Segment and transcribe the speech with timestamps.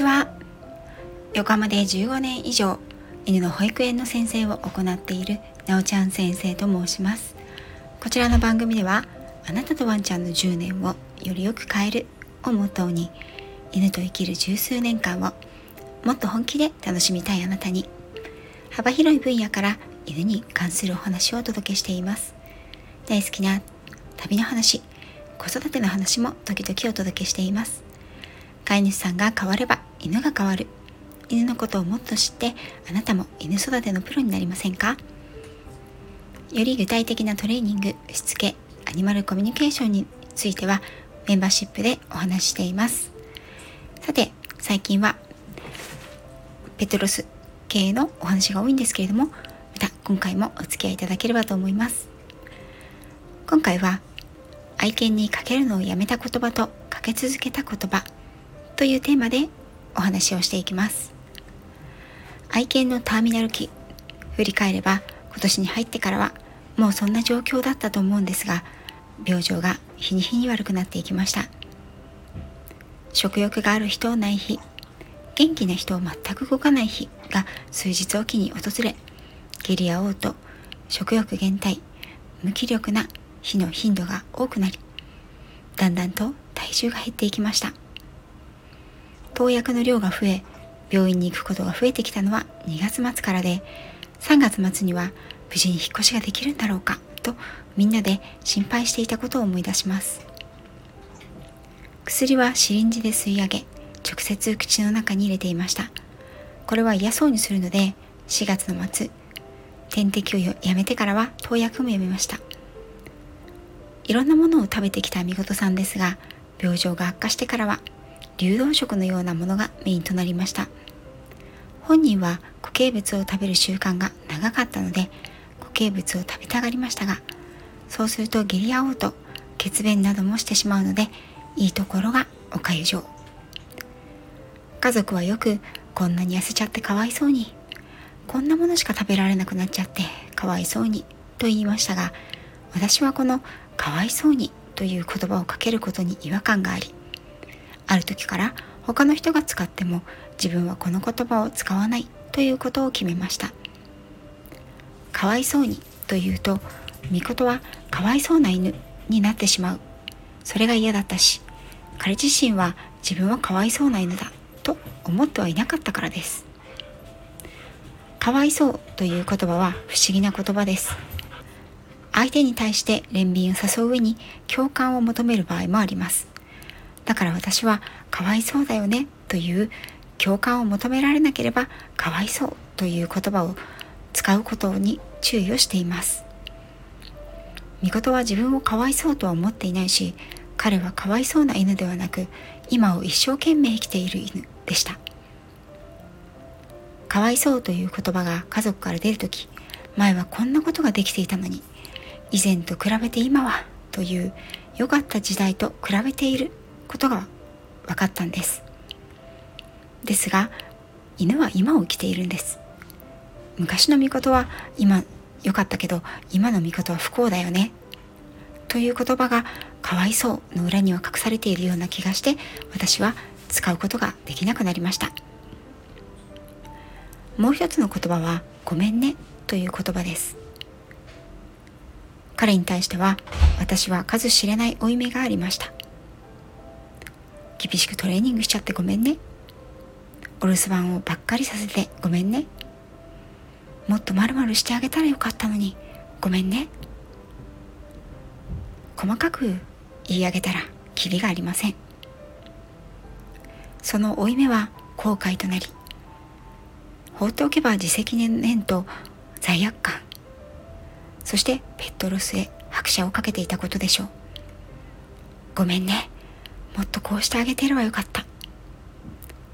[0.00, 0.28] ちは。
[1.34, 2.78] 横浜で15年以上
[3.26, 7.36] 犬の保育園の先生を行っているなおちゃん先生と申します。
[8.02, 9.04] こちらの番組では
[9.46, 12.06] あなたとワンちゃんの10年をよりよく変える
[12.44, 13.10] をモットーに
[13.72, 15.34] 犬と生きる十数年間を
[16.02, 17.86] もっと本気で楽しみたいあなたに
[18.70, 22.34] 幅広い分野から犬に関するお話をお届けしています。
[23.06, 23.60] 大好きな
[24.16, 24.82] 旅の話
[25.36, 27.89] 子育ての話も時々お届けしています。
[28.70, 30.68] 飼い主さんが変われば犬が変わる。
[31.28, 32.54] 犬のことをもっと知って
[32.88, 34.96] あなたも犬育てのプロになりませんか？
[36.52, 38.54] より具体的なトレーニングしつけ
[38.86, 40.82] アニマルコミュニケーションについては
[41.26, 43.10] メンバーシップでお話ししています。
[44.02, 44.30] さて
[44.60, 45.16] 最近は
[46.78, 47.26] ペトロス
[47.66, 49.32] 系のお話が多いんですけれどもま
[49.80, 52.08] た今回もお付き合いいただければと思います。
[53.48, 54.00] 今回は
[54.78, 58.04] 愛犬にかけるのをやめた言葉とかけ続けた言葉
[58.80, 59.50] というテーマで
[59.94, 61.12] お話をしていきます。
[62.48, 63.68] 愛犬のターミナル期
[64.36, 66.32] 振り返れば今年に入ってからは
[66.78, 68.64] もうそんな状況だったと思うんですが
[69.26, 71.44] 病状が日に日に悪くなっていきました。
[73.12, 74.58] 食欲がある日とない日
[75.34, 78.96] 元気な人を全く動かない日が数日おきに訪れ
[79.62, 80.34] 下痢や嘔吐
[80.88, 81.82] 食欲減退
[82.42, 83.06] 無気力な
[83.42, 84.78] 日の頻度が多くなり
[85.76, 87.74] だんだんと体重が減っていきました。
[89.34, 90.42] 投薬の量が増え
[90.90, 93.62] 病院に行くことが増えてきたのは2月末からで
[94.20, 95.10] 3月末には
[95.48, 97.34] 無事に引っ越しができるんだろうかと
[97.76, 100.26] みんなで心配していたことを思い出します。
[102.04, 103.58] 薬はシリンジで吸い上げ
[104.04, 105.90] 直接口の中に入れていました。
[106.66, 107.94] これは嫌そうにするので
[108.28, 109.10] 4月の末
[109.90, 112.38] 点滴をやめてからは投薬もやめました。
[114.04, 116.18] いろんなものを食べてきたみ事さんですが
[116.58, 117.80] 病状が悪化してからは
[118.40, 120.68] 流動食のようなものがメインとなりました。
[121.82, 125.10] 本人は固形物を食べる習慣が長かったので
[125.58, 127.20] 固形物を食べたがりましたが
[127.88, 129.12] そうすると下痢や嘔吐
[129.58, 131.08] 血便などもしてしまうので
[131.56, 133.04] いいところがおかゆ状。
[134.80, 135.58] 家族はよく
[135.94, 137.52] こんなに痩せちゃってかわいそうに
[138.26, 140.02] こんなものしか食べられなくなっちゃって
[140.34, 141.04] かわいそうに
[141.36, 142.12] と言いましたが
[142.72, 143.42] 私はこの
[143.76, 146.94] かわいそうにという言葉をかけることに違和感があり
[147.90, 150.02] ある時から他の人が使っても
[150.42, 153.52] 自分はこの言葉を使わないということを決めました。
[155.12, 156.60] かわいそうにというと
[157.12, 158.76] 御事はかわいそうな犬
[159.08, 159.80] になってしまう。
[160.44, 161.42] それが嫌だったし
[161.98, 164.30] 彼自身は自分はかわいそうな犬だ
[164.62, 166.44] と思ってはいなかったからです。
[168.20, 170.96] かわいそうという言葉は不思議な言葉です。
[172.12, 176.28] 相手に対して憐憫を誘う上に共感を求める場合もあります。
[177.10, 177.82] だから私は
[178.12, 179.68] かわいそうだよねという
[180.16, 183.56] 共感を求められなければかわいそうという言葉を
[184.12, 186.24] 使うことに注意をしています。
[187.82, 190.14] 御事は自分をかわいそうとは思っていないし
[190.56, 192.28] 彼はかわいそうな犬ではなく
[192.68, 194.96] 今を一生懸命生きている犬でした。
[197.08, 199.48] かわいそうという言葉が家族から出る時
[199.96, 201.60] 前はこんなことができていたのに
[202.30, 204.32] 以前と比べて今はという
[204.76, 206.52] 良かった時代と比べている
[206.90, 207.28] ことが
[207.86, 208.64] 分かったんです。
[210.02, 210.50] ですが
[211.18, 212.58] 犬は今を生きているんです。
[213.58, 215.04] 昔の御事は今
[215.44, 216.02] 良かったけど
[216.32, 217.70] 今の御事は不幸だよね。
[218.66, 219.44] という言葉が
[219.82, 222.36] かわいそうの裏には隠されているような気がして
[222.72, 223.14] 私は
[223.48, 225.12] 使うことができなくなりました。
[227.38, 229.14] もう一つの言葉はごめんね
[229.46, 230.36] という言葉です。
[232.34, 233.16] 彼に対しては
[233.60, 235.72] 私は数知れない負い目がありました。
[237.60, 239.18] 厳しくトレーニングしちゃってごめんね。
[240.40, 242.46] お留守番をばっかりさせてごめんね。
[243.86, 245.76] もっとまるまるしてあげたらよかったのに
[246.22, 246.68] ごめんね。
[248.96, 249.56] 細かく
[250.04, 250.60] 言い上げたら
[250.94, 251.74] キリがありません。
[253.82, 255.66] その負い目は後悔となり
[257.14, 258.86] 放っておけば自責念と
[259.40, 260.00] 罪悪感。
[261.24, 264.08] そしてペットロスへ拍車をかけていたことでしょう。
[265.54, 266.09] ごめんね。
[266.80, 268.24] もっとこうしてあげてればよかった。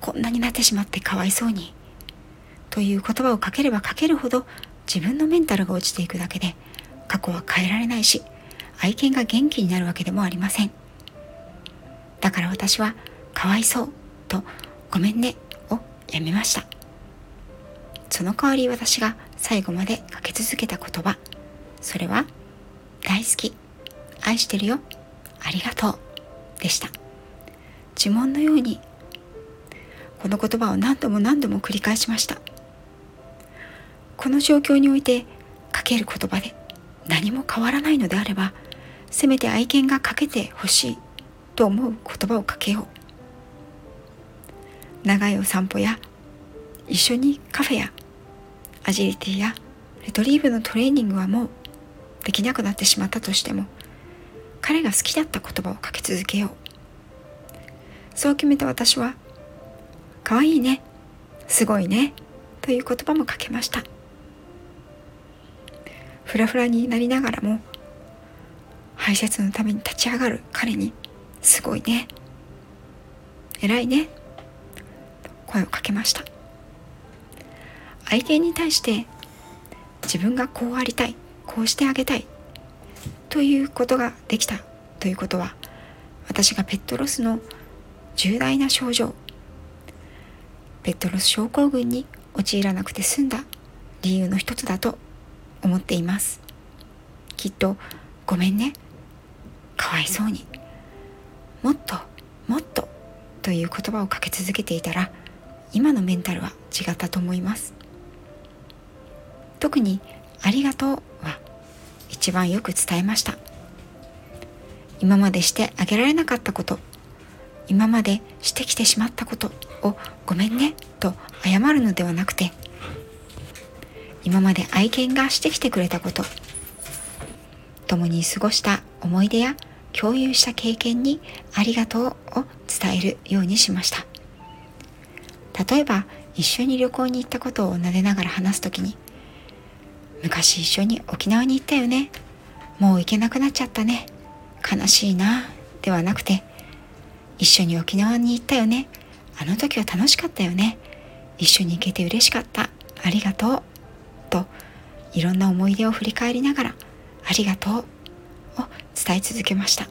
[0.00, 1.74] こんなになってしまってかわいそうに。
[2.70, 4.46] という言葉をかければかけるほど
[4.86, 6.54] 自分のメンタルが落ちていくだけで
[7.08, 8.22] 過去は変えられないし
[8.80, 10.70] 愛犬が元気になるわけでもありません。
[12.22, 12.94] だから私は
[13.34, 13.88] かわいそう
[14.26, 14.42] と
[14.90, 15.36] ごめんね
[15.68, 15.78] を
[16.10, 16.64] やめました。
[18.08, 21.18] その代わり私が最後までかけ続けた言葉
[21.82, 22.24] それは
[23.02, 23.54] 大好き
[24.22, 24.78] 愛してるよ
[25.40, 25.98] ありがとう
[26.62, 26.99] でした。
[28.02, 28.80] 呪文のように。
[30.22, 32.40] この言葉を何度も何度も繰り返しました。
[34.16, 35.26] この状況において
[35.72, 36.54] かける言葉で
[37.08, 38.52] 何も変わらないのであれば
[39.10, 40.98] せめて愛犬がかけてほしい
[41.56, 42.86] と思う言葉をかけよ
[45.04, 45.06] う。
[45.06, 45.98] 長いお散歩や
[46.86, 47.92] 一緒にカフェや
[48.84, 49.54] アジリティや
[50.04, 51.48] レトリーブのトレーニングはもう
[52.24, 53.64] できなくなってしまったとしても
[54.60, 56.59] 彼が好きだった言葉をかけ続けよう。
[58.14, 59.14] そう決めた私は
[60.24, 60.82] 「かわいいね
[61.48, 62.12] すごいね」
[62.60, 63.82] という言葉もかけました。
[66.24, 67.60] フラフラになりながらも
[68.94, 70.92] 排泄のために立ち上がる彼に
[71.42, 72.06] 「すごいね」
[73.60, 74.04] 「偉いね」
[75.24, 76.22] と声をかけました。
[78.08, 79.06] 相手に対して
[80.02, 81.14] 自分がこうありたい
[81.46, 82.26] こうしてあげたい
[83.28, 84.56] ということができた
[84.98, 85.54] ということは
[86.28, 87.38] 私がペットロスの
[88.22, 89.14] 重大な症状。
[90.82, 93.44] ペットロス症候群に陥らなくて済んだ
[94.02, 94.98] 理由の一つだと
[95.62, 96.38] 思っています。
[97.38, 97.78] きっと
[98.26, 98.74] ごめんね。
[99.78, 100.44] かわいそうに。
[101.62, 101.96] もっと
[102.46, 102.90] もっと
[103.40, 105.10] という言葉をかけ続けていたら
[105.72, 107.72] 今のメンタルは違ったと思います。
[109.60, 109.98] 特に
[110.42, 110.90] ありがとう
[111.22, 111.38] は
[112.10, 113.38] 一番よく伝えました。
[115.00, 116.78] 今までしてあげられなかったこと
[117.70, 119.52] 今までしてきてしまったこと
[119.82, 119.96] を
[120.26, 121.14] ごめんねと
[121.44, 122.50] 謝るのではなくて
[124.24, 126.24] 今まで愛犬がしてきてくれたこと
[127.86, 129.54] 共に過ごした思い出や
[129.92, 131.20] 共有した経験に
[131.54, 132.14] ありがとうを
[132.66, 134.06] 伝えるようにしました。
[135.64, 138.96] 例えば一緒に旅行に行ったことを撫でながら話す時に
[140.22, 142.10] 昔一緒に沖縄に行ったよね。
[142.78, 144.06] もう行けなくなっちゃったね。
[144.70, 145.44] 悲しいな。
[145.82, 146.44] ではなくて
[147.40, 148.86] 一緒に沖縄に行ったよね。
[149.40, 150.76] あの時は楽しかったよね。
[151.38, 152.68] 一緒に行けて嬉しかった。
[153.02, 153.62] ありがとう。
[154.28, 154.44] と
[155.14, 156.74] いろんな思い出を振り返りながら
[157.24, 157.74] ありがとう。
[157.78, 157.84] を
[158.94, 159.88] 伝え続けました。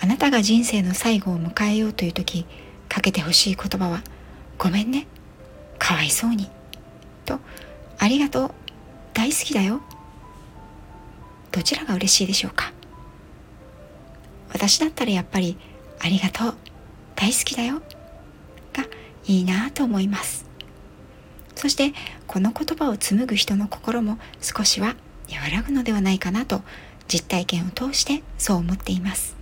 [0.00, 2.46] あなたが人生の最後を迎えようという時
[2.88, 4.02] かけてほしい言葉は
[4.56, 5.06] ごめんね。
[5.78, 6.50] かわいそうに。
[7.26, 7.38] と
[7.98, 8.50] ありがとう。
[9.12, 9.82] 大好きだよ。
[11.52, 12.72] どちらが嬉しいでしょうか。
[14.52, 15.56] 私だったらやっぱり
[16.00, 16.54] ありがとう。
[17.16, 17.82] 大好きだよ。
[18.72, 18.84] が
[19.26, 20.46] いいなと思います。
[21.54, 21.92] そして
[22.28, 24.94] この言葉を紡ぐ人の心も少しは
[25.28, 26.62] 和らぐのではないかなと
[27.08, 29.36] 実体験を通してそう思っています。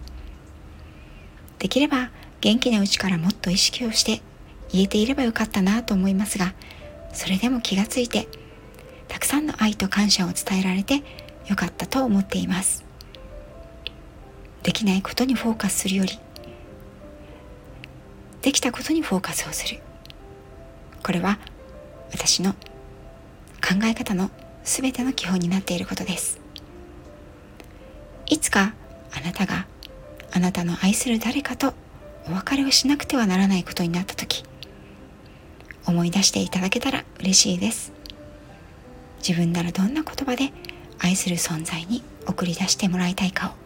[1.59, 2.11] できれば
[2.41, 4.23] 元気なうちからもっと意識をして
[4.73, 6.55] 言えていればよかったなと思いますが
[7.13, 8.29] それでも気がついて
[9.09, 11.03] たくさんの愛と感謝を伝えられて
[11.49, 12.86] よかったと思っています。
[14.67, 16.19] できないことにフォーカスするより
[18.43, 19.79] できたことにフォーカスをする。
[21.05, 21.39] これは
[22.11, 24.29] 私の考え方の
[24.65, 26.41] 全ての基本になっていることです。
[28.27, 28.75] いつか
[29.17, 29.69] あなたが
[30.33, 31.73] あなたの愛する誰かと
[32.29, 34.43] お別れをしなくてはならないことになった時
[35.87, 37.93] 思い出していただけたら嬉しいです。
[39.19, 40.53] 自分ならどんな言葉で
[40.99, 43.66] 愛する存在に送り出してもらいたいかを。